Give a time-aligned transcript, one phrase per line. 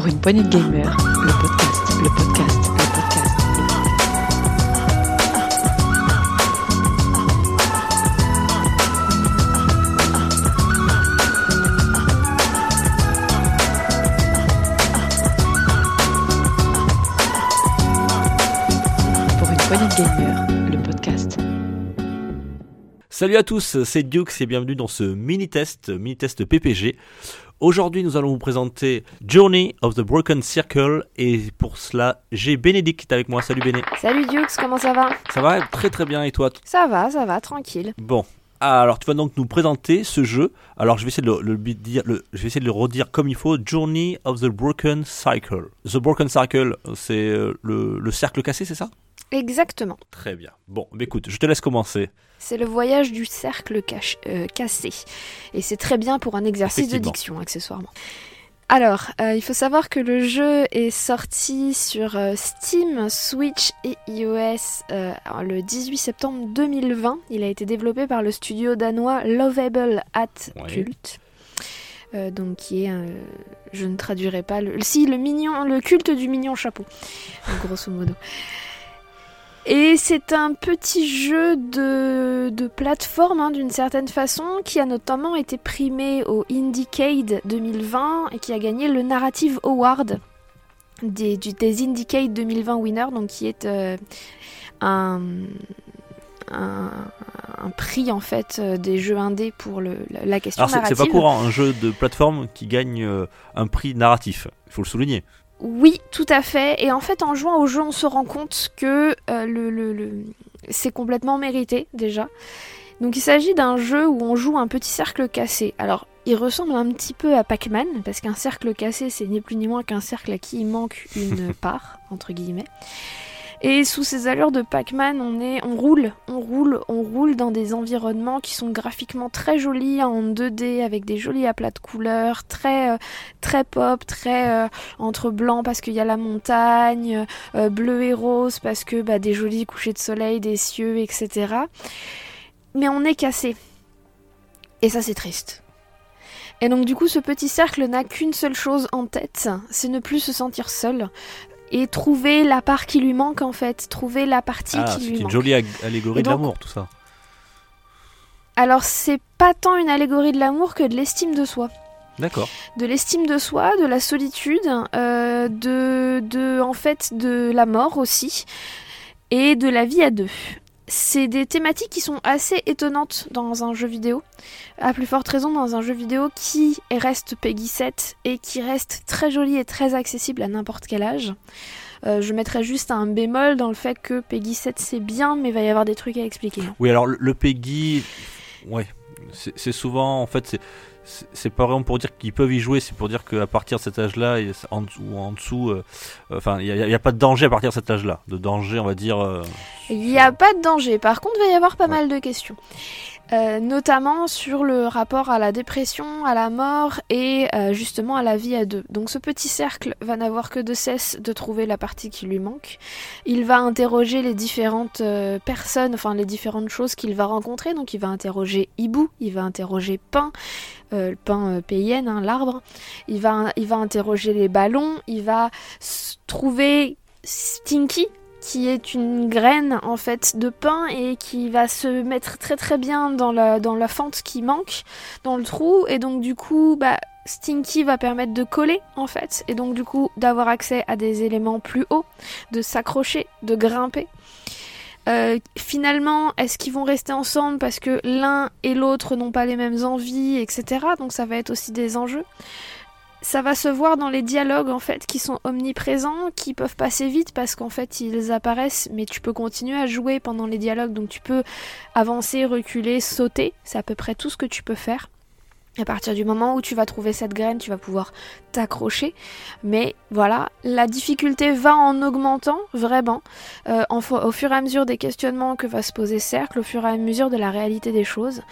[0.00, 3.36] Pour une poignée de gamers, le podcast, le podcast, le podcast.
[19.38, 21.36] Pour une poignée de gamers, le podcast.
[23.10, 26.96] Salut à tous, c'est Dukes et bienvenue dans ce mini-test, mini-test PPG.
[27.60, 33.12] Aujourd'hui, nous allons vous présenter Journey of the Broken Circle et pour cela, j'ai Bénédicte
[33.12, 33.42] avec moi.
[33.42, 33.82] Salut Béné.
[34.00, 35.10] Salut Dukes, comment ça va?
[35.30, 36.48] Ça va très très bien et toi?
[36.64, 37.92] Ça va, ça va, tranquille.
[37.98, 38.24] Bon.
[38.60, 40.52] Alors, tu vas donc nous présenter ce jeu.
[40.78, 43.10] Alors, je vais essayer de le, le dire, le- je vais essayer de le redire
[43.10, 43.58] comme il faut.
[43.62, 45.66] Journey of the Broken Cycle.
[45.86, 48.90] The Broken Cycle, c'est euh, le, le cercle cassé, c'est ça?
[49.32, 49.98] Exactement.
[50.10, 50.50] Très bien.
[50.68, 52.10] Bon, bah écoute, je te laisse commencer.
[52.42, 54.90] C'est le voyage du cercle cache- euh, cassé.
[55.54, 57.90] Et c'est très bien pour un exercice de diction, accessoirement.
[58.68, 63.96] Alors, euh, il faut savoir que le jeu est sorti sur euh, Steam, Switch et
[64.08, 67.18] iOS euh, le 18 septembre 2020.
[67.30, 70.28] Il a été développé par le studio danois Lovable at.
[70.68, 71.18] Cult.
[72.32, 72.90] Donc qui est,
[73.72, 76.84] je ne traduirai pas le, si le mignon, le culte du mignon chapeau,
[77.64, 78.14] grosso modo.
[79.66, 85.36] Et c'est un petit jeu de, de plateforme hein, d'une certaine façon qui a notamment
[85.36, 90.18] été primé au Indiecade 2020 et qui a gagné le Narrative Award
[91.02, 93.96] des, du- des Indiecade 2020 winners, donc qui est euh,
[94.80, 95.20] un,
[96.50, 96.90] un,
[97.58, 100.76] un prix en fait euh, des jeux indés pour le, la, la question Alors, c'est
[100.76, 101.06] c'est narrative.
[101.06, 104.48] pas courant, un jeu de plateforme qui gagne euh, un prix narratif.
[104.68, 105.22] Il faut le souligner.
[105.60, 106.82] Oui, tout à fait.
[106.82, 109.92] Et en fait, en jouant au jeu, on se rend compte que euh, le, le-
[109.92, 110.24] le-
[110.70, 112.28] c'est complètement mérité déjà.
[113.00, 115.74] Donc il s'agit d'un jeu où on joue un petit cercle cassé.
[115.78, 119.56] Alors, il ressemble un petit peu à Pac-Man, parce qu'un cercle cassé, c'est ni plus
[119.56, 122.66] ni moins qu'un cercle à qui il manque une part, entre guillemets.
[123.62, 127.74] Et sous ces allures de Pac-Man, on, on roule, on roule, on roule dans des
[127.74, 132.92] environnements qui sont graphiquement très jolis en 2D, avec des jolis aplats de couleurs, très,
[132.92, 132.96] euh,
[133.42, 134.50] très pop, très...
[134.50, 134.68] euh,
[134.98, 139.18] entre blanc parce qu'il y a la montagne, euh, bleu et rose parce que bah,
[139.18, 141.54] des jolis couchers de soleil, des cieux, etc.
[142.74, 143.56] Mais on est cassé.
[144.80, 145.62] Et ça c'est triste.
[146.62, 149.98] Et donc du coup ce petit cercle n'a qu'une seule chose en tête, c'est ne
[149.98, 151.10] plus se sentir seul
[151.70, 155.10] et trouver la part qui lui manque en fait, trouver la partie Ah, qui c'est
[155.10, 155.30] lui une manque.
[155.32, 156.88] jolie ag- allégorie Et de l'amour, tout ça.
[158.56, 161.68] Alors c'est pas tant une allégorie de l'amour que de l'estime de soi.
[162.18, 162.48] D'accord.
[162.76, 164.60] de l'estime de soi, de la solitude,
[164.94, 168.44] euh, de, de, en fait, de la mort aussi,
[169.30, 170.28] et de la vie à deux.
[170.92, 174.24] C'est des thématiques qui sont assez étonnantes dans un jeu vidéo.
[174.76, 179.04] À plus forte raison dans un jeu vidéo qui reste Peggy 7 et qui reste
[179.06, 181.32] très joli et très accessible à n'importe quel âge.
[182.06, 185.50] Euh, je mettrais juste un bémol dans le fait que Peggy 7 c'est bien, mais
[185.50, 186.62] il va y avoir des trucs à expliquer.
[186.80, 188.02] Oui, alors le, Peggy,
[188.66, 188.88] ouais,
[189.32, 190.58] c'est c'est souvent, en fait,
[191.04, 193.82] c'est- pas vraiment pour dire qu'ils peuvent y jouer, c'est pour dire qu'à partir de
[193.82, 194.38] cet âge-là,
[194.70, 195.84] en ou en dessous, euh,
[196.34, 198.20] enfin, il n'y a, pas de danger à partir de cet âge-là.
[198.28, 199.18] De danger, on va dire.
[199.18, 199.42] euh,
[199.88, 200.98] Il n'y a pas de danger.
[200.98, 201.90] Par contre, il va y avoir pas Ouais.
[201.90, 202.56] mal de questions.
[203.32, 208.22] Euh, notamment sur le rapport à la dépression, à la mort et euh, justement à
[208.22, 208.82] la vie à deux.
[208.90, 212.40] Donc ce petit cercle va n'avoir que de cesse de trouver la partie qui lui
[212.40, 212.78] manque.
[213.26, 217.72] Il va interroger les différentes euh, personnes, enfin les différentes choses qu'il va rencontrer.
[217.72, 220.32] Donc il va interroger Hibou, il va interroger Pain,
[220.92, 222.62] euh, le pain euh, PIN, hein, l'arbre.
[223.06, 225.50] Il va, il va interroger les ballons, il va
[226.26, 228.08] trouver Stinky,
[228.40, 232.78] qui est une graine en fait de pain et qui va se mettre très très
[232.78, 234.82] bien dans la, fente qui manque,
[235.24, 239.44] dans le trou, et donc du coup, bah, Stinky va permettre de coller en fait,
[239.48, 242.04] et donc du coup d'avoir accès à des éléments plus hauts,
[242.52, 244.08] de s'accrocher, de grimper.
[245.08, 249.56] Euh, finalement, est-ce qu'ils vont rester ensemble parce que l'un et l'autre n'ont pas les
[249.56, 250.86] mêmes envies, etc.
[250.98, 252.24] Donc ça va être aussi des enjeux.
[253.22, 257.08] Ça va se voir dans les dialogues en fait qui sont omniprésents, qui peuvent passer
[257.08, 260.92] vite parce qu'en fait ils apparaissent, mais tu peux continuer à jouer pendant les dialogues,
[260.92, 261.42] donc tu peux
[261.94, 265.10] avancer, reculer, sauter, c'est à peu près tout ce que tu peux faire.
[265.78, 268.12] À partir du moment où tu vas trouver cette graine, tu vas pouvoir
[268.50, 269.14] t'accrocher.
[269.62, 273.22] Mais voilà, la difficulté va en augmentant vraiment
[273.68, 276.84] euh, au fur et à mesure des questionnements que va se poser Cercle, au fur
[276.84, 278.42] et à mesure de la réalité des choses.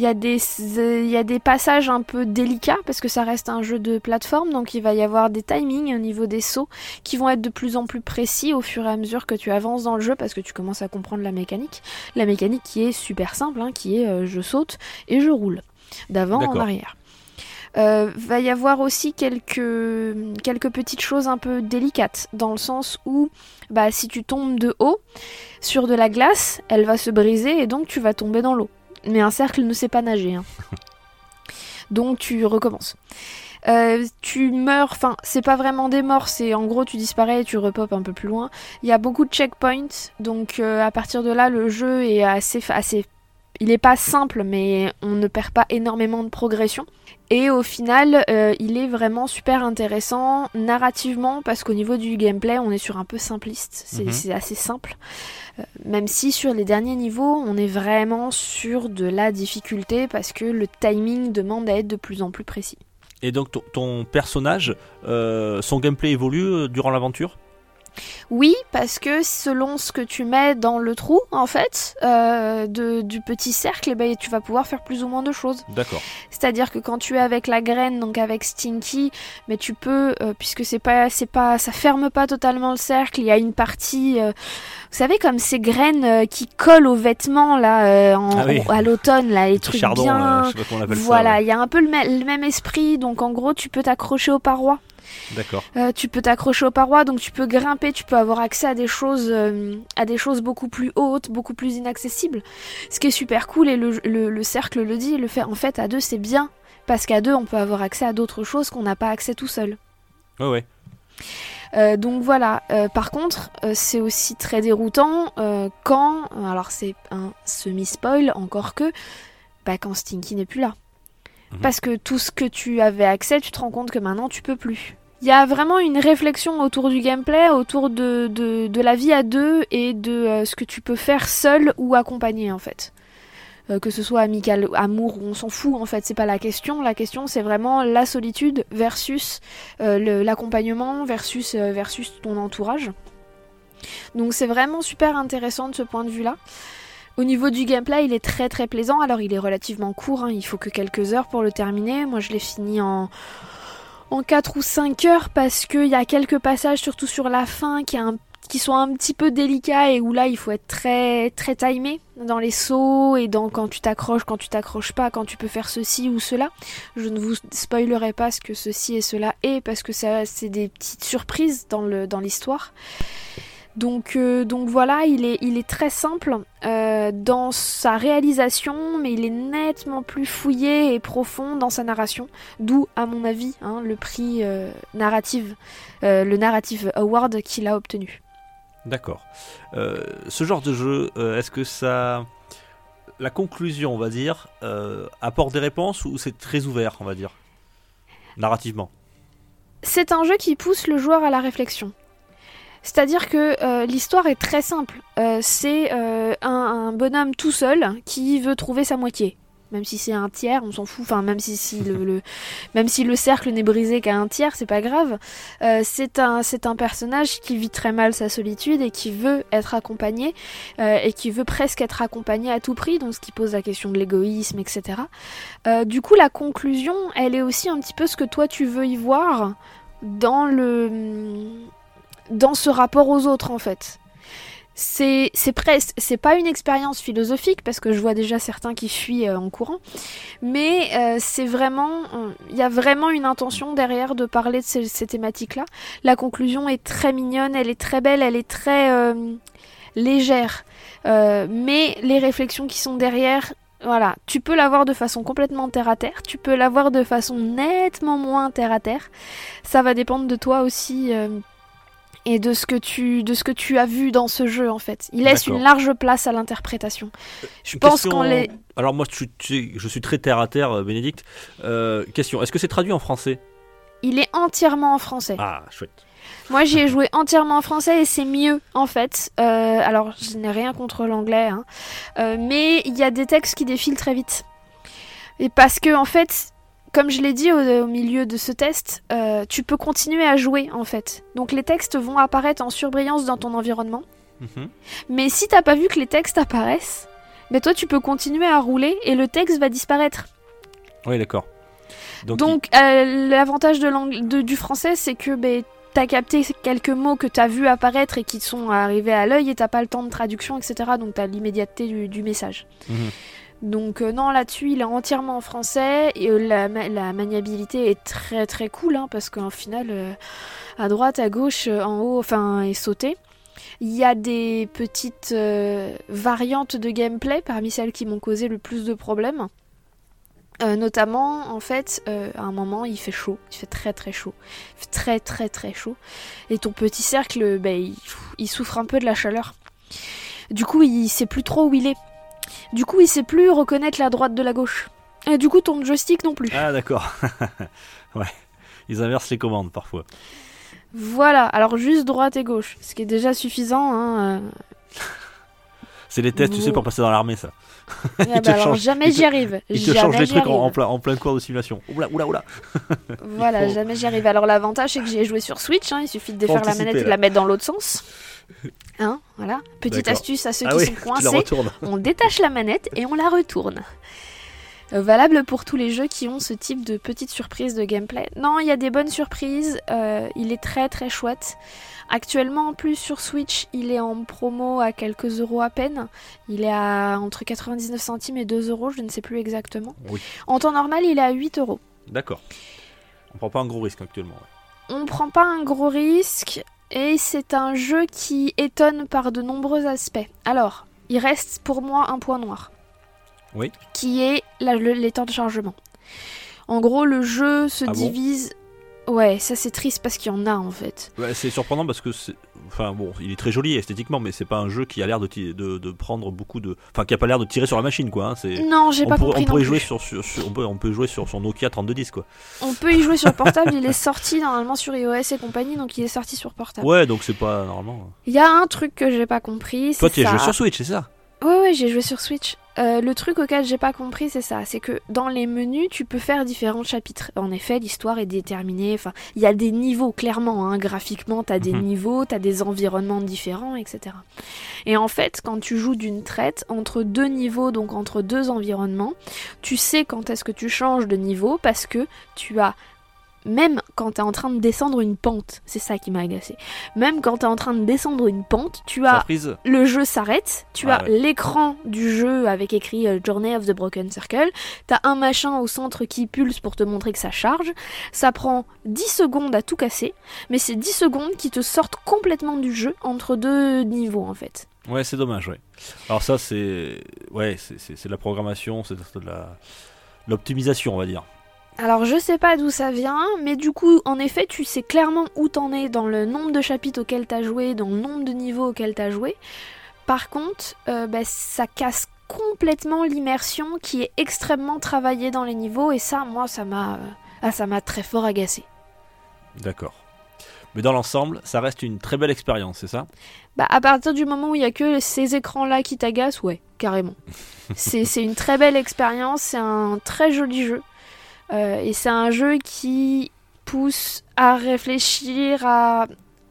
[0.00, 0.38] Il y, a des,
[0.78, 3.78] euh, il y a des passages un peu délicats parce que ça reste un jeu
[3.78, 6.70] de plateforme, donc il va y avoir des timings au niveau des sauts
[7.04, 9.50] qui vont être de plus en plus précis au fur et à mesure que tu
[9.50, 11.82] avances dans le jeu parce que tu commences à comprendre la mécanique.
[12.16, 15.60] La mécanique qui est super simple, hein, qui est euh, je saute et je roule
[16.08, 16.96] d'avant en arrière.
[17.76, 19.60] Euh, va y avoir aussi quelques,
[20.42, 23.28] quelques petites choses un peu délicates, dans le sens où
[23.68, 24.98] bah, si tu tombes de haut
[25.60, 28.70] sur de la glace, elle va se briser et donc tu vas tomber dans l'eau.
[29.06, 30.34] Mais un cercle ne sait pas nager.
[30.34, 30.44] hein.
[31.90, 32.96] Donc tu recommences.
[33.68, 37.44] Euh, tu meurs, enfin c'est pas vraiment des morts, c'est en gros tu disparais et
[37.44, 38.48] tu repopes un peu plus loin.
[38.82, 42.22] Il y a beaucoup de checkpoints, donc euh, à partir de là le jeu est
[42.22, 43.04] assez, assez,
[43.60, 46.86] il est pas simple, mais on ne perd pas énormément de progression.
[47.32, 52.58] Et au final, euh, il est vraiment super intéressant narrativement parce qu'au niveau du gameplay,
[52.58, 54.32] on est sur un peu simpliste, c'est Mhm.
[54.36, 54.96] assez simple.
[55.58, 60.32] Euh, même si sur les derniers niveaux, on est vraiment sur de la difficulté parce
[60.32, 62.78] que le timing demande à être de plus en plus précis.
[63.22, 64.74] Et donc ton, ton personnage,
[65.06, 67.38] euh, son gameplay évolue durant l'aventure?
[68.30, 73.00] Oui, parce que selon ce que tu mets dans le trou, en fait, euh, de-
[73.02, 75.64] du petit cercle, eh ben, tu vas pouvoir faire plus ou moins de choses.
[75.74, 76.00] D'accord.
[76.30, 79.10] C'est-à-dire que quand tu es avec la graine, donc avec Stinky,
[79.48, 83.20] mais tu peux, euh, puisque c'est pas, c'est pas, ça ferme pas totalement le cercle.
[83.20, 87.58] Il y a une partie, euh, vous savez, comme ces graines qui collent aux vêtements
[87.58, 88.60] là, en- Ah oui.
[88.68, 90.40] à l'automne, là, les trucs bien.
[90.40, 91.88] euh, je sais pas comment on voilà, il y a un peu le
[92.24, 92.98] même esprit.
[92.98, 94.78] Donc en gros, tu peux t'accrocher aux parois.
[95.32, 95.62] D'accord.
[95.76, 98.74] Euh, tu peux t'accrocher aux parois, donc tu peux grimper, tu peux avoir accès à
[98.74, 102.42] des choses, euh, à des choses beaucoup plus hautes, beaucoup plus inaccessibles.
[102.90, 105.54] Ce qui est super cool et le, le- le cercle le dit, le fait en
[105.54, 106.50] fait à deux c'est bien
[106.86, 109.46] parce qu'à deux on peut avoir accès à d'autres choses qu'on n'a pas accès tout
[109.48, 109.76] seul.
[110.38, 110.64] Ouais, ouais.
[111.76, 112.62] Euh, donc voilà.
[112.70, 115.32] Euh, par contre, euh, c'est aussi très déroutant
[115.84, 118.90] quand, alors c'est un semi spoil encore que,
[119.64, 120.74] bah, quand Stinky n'est plus là.
[121.52, 121.58] Mhm.
[121.60, 124.42] Parce que tout ce que tu avais accès, tu te rends compte que maintenant tu
[124.42, 124.96] peux plus.
[125.22, 129.22] Il y a vraiment une réflexion autour du gameplay, autour de, de, la vie à
[129.22, 132.94] deux et de euh, ce que tu peux faire seul ou accompagné en fait.
[133.68, 136.80] Euh, que ce soit amical, amour, on s'en fout en fait, c'est pas la question.
[136.80, 139.40] La question c'est vraiment la solitude versus
[139.82, 142.90] euh, l'accompagnement versus, versus ton entourage.
[144.14, 146.36] Donc c'est vraiment super intéressant de ce point de vue-là.
[147.20, 148.98] Au niveau du gameplay, il est très très plaisant.
[149.00, 152.06] Alors il est relativement court, hein, il faut que quelques heures pour le terminer.
[152.06, 153.10] Moi je l'ai fini en,
[154.10, 157.84] en 4 ou 5 heures parce qu'il y a quelques passages, surtout sur la fin,
[157.84, 162.00] qui, sont un petit peu délicats et où là il faut être très très timé
[162.16, 165.46] dans les sauts et dans quand tu t'accroches, quand tu t'accroches pas, quand tu peux
[165.46, 166.48] faire ceci ou cela.
[166.96, 170.48] Je ne vous spoilerai pas ce que ceci et cela est parce que ça c'est
[170.48, 172.72] des petites surprises dans l'histoire.
[173.76, 179.12] Donc, euh, donc voilà, il est, il est très simple euh, dans sa réalisation, mais
[179.12, 182.28] il est nettement plus fouillé et profond dans sa narration.
[182.58, 185.54] D'où, à mon avis, hein, le prix euh, narrative,
[186.02, 188.22] le Narrative Award qu'il a obtenu.
[188.86, 189.22] D'accord.
[189.74, 192.24] Ce genre de jeu, est-ce que ça.
[193.18, 194.48] La conclusion, on va dire,
[195.20, 197.32] apporte des réponses ou c'est très ouvert, on va dire
[198.38, 198.90] Narrativement?
[199.82, 201.92] C'est un jeu qui pousse le joueur à la réflexion.
[202.82, 205.00] C'est-à-dire que euh, l'histoire est très simple.
[205.18, 209.36] Euh, c'est euh, un, un bonhomme tout seul qui veut trouver sa moitié.
[209.70, 211.04] Même si c'est un tiers, on s'en fout.
[211.04, 212.22] Enfin, même si, si le, le-
[212.74, 215.18] même si le cercle n'est brisé qu'à un tiers, c'est pas grave.
[215.84, 219.74] C'est un, c'est un personnage qui vit très mal sa solitude et qui veut être
[219.74, 220.34] accompagné
[220.78, 222.98] et qui veut presque être accompagné à tout prix.
[222.98, 225.02] Donc, ce qui pose la question de l'égoïsme, etc.
[225.86, 228.86] Du coup, la conclusion, elle est aussi un petit peu ce que toi tu veux
[228.86, 229.54] y voir
[230.02, 230.90] dans le
[232.30, 233.98] dans ce rapport aux autres en fait.
[234.74, 239.28] C'est presque c'est pas une expérience philosophique parce que je vois déjà certains qui fuient
[239.28, 239.78] euh, en courant,
[240.40, 241.90] mais euh, c'est vraiment
[242.48, 245.66] il y a vraiment une intention derrière de parler de ces, ces thématiques-là.
[246.02, 249.34] La conclusion est très mignonne, elle est très belle, elle est très euh,
[249.96, 250.64] légère,
[251.06, 255.88] Euh, mais les réflexions qui sont derrière voilà, tu peux l'avoir de façon complètement terre
[255.88, 259.10] à terre, tu peux l'avoir de façon nettement moins terre à terre.
[259.62, 261.40] Ça va dépendre de toi aussi euh,
[262.24, 264.78] et de ce que tu de ce que tu as vu dans ce jeu en
[264.78, 265.08] fait.
[265.12, 267.10] Il laisse une large place à l'interprétation.
[267.64, 270.84] Je Une pense qu'on les Alors moi, je suis, je très terre à terre, euh,
[270.84, 271.24] Bénédicte.
[271.64, 273.38] Euh, question est-ce que c'est traduit en français?
[274.02, 275.36] Il est entièrement en français.
[275.38, 276.06] Ah, chouette.
[276.48, 279.30] Moi, j'y ai joué entièrement en français et c'est mieux en fait.
[279.38, 281.64] Euh, alors, je n'ai rien contre l'anglais, hein.
[282.18, 284.44] Euh, mais il y a des textes qui défilent très vite.
[285.38, 286.52] Et parce que en fait,
[286.92, 290.36] comme je l'ai dit au, au milieu de ce test, euh, tu peux continuer à
[290.36, 291.24] jouer en fait.
[291.34, 294.02] Donc les textes vont apparaître en surbrillance dans ton environnement.
[294.40, 294.68] Mhm.
[295.08, 297.08] Mais si t'as pas vu que les textes apparaissent,
[297.50, 300.26] ben toi tu peux continuer à rouler et le texte va disparaître.
[301.06, 301.44] Oui, d'accord.
[302.24, 305.62] Donc, Donc euh, l'avantage de du français, c'est que ben,
[305.94, 309.54] t'as capté quelques mots que t'as vu apparaître et qui sont arrivés à l'œil et
[309.54, 310.92] t'as pas le temps de traduction, etc.
[310.98, 312.66] Donc t'as l'immédiateté du, du message.
[312.88, 313.10] Mhm.
[313.62, 317.90] Donc euh, non, là-dessus, il est entièrement en français et euh, la, ma- la maniabilité
[317.90, 320.12] est très très cool hein, parce qu'en final, euh,
[320.78, 323.16] à droite, à gauche, en haut, enfin, et sauter.
[323.82, 325.34] Il y a des petites
[326.08, 329.48] variantes de gameplay parmi celles qui m'ont causé le plus de problèmes.
[330.62, 334.34] Notamment, en fait, à un moment, il fait chaud, il fait très très chaud,
[334.82, 335.96] il très très très chaud,
[336.50, 337.94] et ton petit cercle, ben, il,
[338.36, 339.54] il souffre un peu de la chaleur.
[340.50, 341.96] Du coup, il sait plus trop où il est.
[342.72, 344.88] Du coup, il sait plus reconnaître la droite de la gauche.
[345.30, 346.48] Et du coup, ton joystick non plus.
[346.54, 347.12] Ah d'accord.
[348.14, 348.26] ouais.
[348.88, 350.04] Ils inversent les commandes parfois.
[350.94, 353.92] Voilà, alors juste droite et gauche, ce qui est déjà suffisant.
[353.92, 354.50] Hein, euh.
[356.08, 357.50] C'est les tests, tu sais, pour passer dans l'armée, ça.
[358.18, 359.60] Ah bah alors change- jamais j'y arrive.
[359.68, 361.80] Ils te changent les trucs en, plein, en plein cours de simulation.
[361.94, 362.44] Oula, oula, oula.
[363.22, 364.26] Voilà, faut- jamais j'y arrive.
[364.26, 366.74] Alors l'avantage c'est que j'y ai joué sur Switch, hein, il suffit de défaire la
[366.74, 368.04] manette et de la mettre dans l'autre sens.
[368.98, 369.60] Hein, voilà.
[369.80, 371.54] Petite astuce à ceux Ah qui oui, sont coincés.
[371.82, 373.82] on détache la manette et on la retourne.
[374.92, 378.28] Euh, Valable pour tous les jeux qui ont ce type de petites surprises de gameplay.
[378.36, 379.78] Non, il y a des bonnes surprises.
[379.90, 381.56] euh, il est très très chouette.
[382.10, 386.08] Actuellement, en plus sur Switch, il est en promo à quelques euros à peine.
[386.48, 389.94] Il est à entre 99 centimes et 2 euros, je ne sais plus exactement.
[390.08, 390.20] Oui.
[390.48, 391.78] En temps normal, il est à 8 euros.
[392.08, 392.40] D'accord.
[393.32, 394.34] On prend pas un gros risque actuellement.
[394.34, 394.96] ouais.
[394.96, 399.86] On prend pas un gros risque et c'est un jeu qui étonne par de nombreux
[399.86, 400.28] aspects.
[400.44, 402.70] Alors, il reste pour moi un point noir.
[403.54, 403.72] Oui.
[403.92, 405.74] Qui est la- le- les temps de chargement.
[406.68, 408.50] En gros, le jeu se Ah bon divise.
[409.10, 411.12] Ouais, ça c'est triste parce qu'il y en a en fait.
[411.18, 412.34] Ouais, c'est surprenant parce que c'est.
[412.68, 415.18] Enfin bon, il est très joli esthétiquement, mais c'est pas un jeu qui a l'air
[415.20, 416.76] de, de, de prendre beaucoup de.
[416.94, 418.26] Enfin, qui a pas l'air de tirer sur la machine, quoi.
[418.26, 418.62] hein, C'est.
[418.64, 419.86] Non, j'ai On, pas compris on pourrait non jouer plus.
[419.86, 422.24] sur, sur- sur- on, peut, on peut jouer sur son Nokia 3210 quoi.
[422.60, 425.98] On peut y jouer sur portable, il est sorti normalement sur iOS et compagnie, donc
[425.98, 426.86] il est sorti sur portable.
[426.86, 428.10] Ouais, donc c'est pas normalement.
[428.26, 429.96] Il y a un truc que j'ai pas compris.
[429.98, 430.30] Toi, tu ça.
[430.30, 431.08] joué sur Switch, c'est ça?
[431.42, 432.56] Ouais, ouais, j'ai joué sur Switch.
[432.78, 434.64] Euh, le truc auquel j'ai pas compris, c'est ça.
[434.64, 437.30] C'est que dans les menus, tu peux faire différents chapitres.
[437.34, 438.94] En effet, l'histoire est déterminée.
[438.94, 440.66] Enfin, il y a des niveaux, clairement.
[440.68, 440.78] Hein.
[440.78, 441.82] Graphiquement, t'as des Mhm.
[441.82, 444.14] niveaux, t'as des environnements différents, etc.
[444.86, 449.14] Et en fait, quand tu joues d'une traite, entre deux niveaux, donc entre deux environnements,
[449.62, 452.06] tu sais quand est-ce que tu changes de niveau parce que
[452.36, 452.74] tu as
[453.44, 456.56] même quand tu es en train de descendre une pente, c'est ça qui m'a agacé.
[456.96, 460.04] Même quand tu es en train de descendre une pente, tu as Surprise le jeu
[460.04, 461.18] s'arrête, tu Ah as ouais.
[461.18, 464.50] l'écran du jeu avec écrit euh, Journey of the Broken Circle,
[464.86, 467.72] t'as un machin au centre qui pulse pour te montrer que ça charge,
[468.12, 470.14] ça prend 10 secondes à tout casser,
[470.50, 474.66] mais c'est 10 secondes qui te sortent complètement du jeu entre deux niveaux en fait.
[474.88, 475.60] Ouais, c'est dommage, ouais.
[476.08, 477.02] Alors ça, c'est...
[477.30, 479.56] Ouais, c'est de la programmation, c'est de la...
[480.26, 481.24] L'optimisation, on va dire.
[481.82, 485.24] Alors je sais pas d'où ça vient, mais du coup, en effet, tu sais clairement
[485.34, 488.32] où t'en es dans le nombre de chapitres auxquels t'as joué, dans le nombre de
[488.32, 489.34] niveaux auxquels t'as joué.
[490.04, 495.90] Par contre, euh, bah, ça casse complètement l'immersion qui est extrêmement travaillée dans les niveaux,
[495.90, 496.98] et ça, moi, ça m'a, euh,
[497.40, 498.62] ah, ça m'a très fort agacé.
[499.62, 499.94] D'accord.
[500.74, 503.06] Mais dans l'ensemble, ça reste une très belle expérience, c'est ça?
[503.56, 506.60] Bah, à partir du moment où il y a que ces écrans-là qui t'agacent, ouais,
[506.76, 507.14] carrément.
[507.74, 510.82] c'est c'est une très belle expérience, c'est un très joli jeu.
[511.52, 513.30] Euh, et c'est un jeu qui
[513.64, 516.06] pousse à réfléchir, à.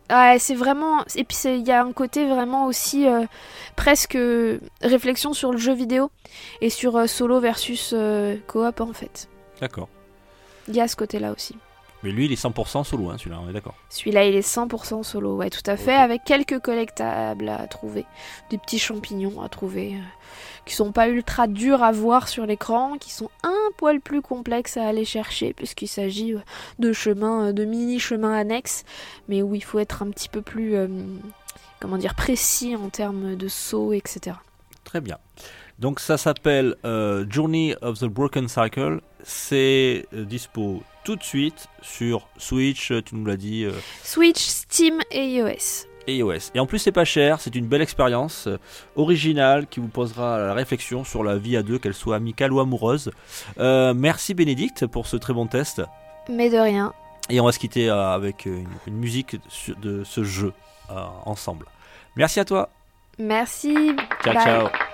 [0.09, 1.03] Ouais, c'est vraiment.
[1.15, 3.25] Et puis il y a un côté vraiment aussi euh,
[3.75, 6.09] presque euh, réflexion sur le jeu vidéo
[6.61, 7.93] et sur euh, solo versus
[8.47, 9.29] coop en fait.
[9.61, 9.89] D'accord.
[10.67, 11.55] Il y a ce côté-là aussi.
[12.03, 13.75] Mais lui, il est 100% solo, hein, celui-là, on est d'accord.
[13.89, 18.05] Celui-là, il est 100% solo, ouais, tout à fait, avec quelques collectables à trouver,
[18.49, 20.19] des petits champignons à trouver, euh,
[20.65, 24.77] qui sont pas ultra durs à voir sur l'écran, qui sont un poil plus complexes
[24.77, 26.39] à aller chercher, puisqu'il s'agit euh,
[26.77, 28.85] de chemins, euh, de mini-chemins annexes,
[29.27, 30.87] mais où il faut être un petit peu plus, euh,
[31.79, 34.35] comment dire, précis en termes de sauts, etc.
[34.89, 35.19] Très bien.
[35.77, 39.01] Donc ça s'appelle euh, Journey of the Broken Cycle.
[39.21, 43.71] C'est euh, dispo tout de suite sur Switch, tu nous l'as dit, euh,
[44.03, 45.85] Switch, Steam et iOS.
[46.07, 46.51] et iOS.
[46.55, 48.57] Et en plus, c'est pas cher, c'est une belle expérience euh,
[48.95, 52.59] originale qui vous posera la réflexion sur la vie à deux, qu'elle soit amicale ou
[52.59, 53.11] amoureuse.
[53.59, 55.83] Euh, merci Bénédicte pour ce très bon test.
[56.31, 56.93] Mais de rien.
[57.29, 59.37] Et on va se quitter euh, avec une, une musique
[59.81, 60.51] de ce jeu
[60.89, 61.67] euh, ensemble.
[62.15, 62.69] Merci à toi.
[63.19, 63.95] Merci.
[64.23, 64.43] Ciao, Bye.
[64.43, 64.88] ciao.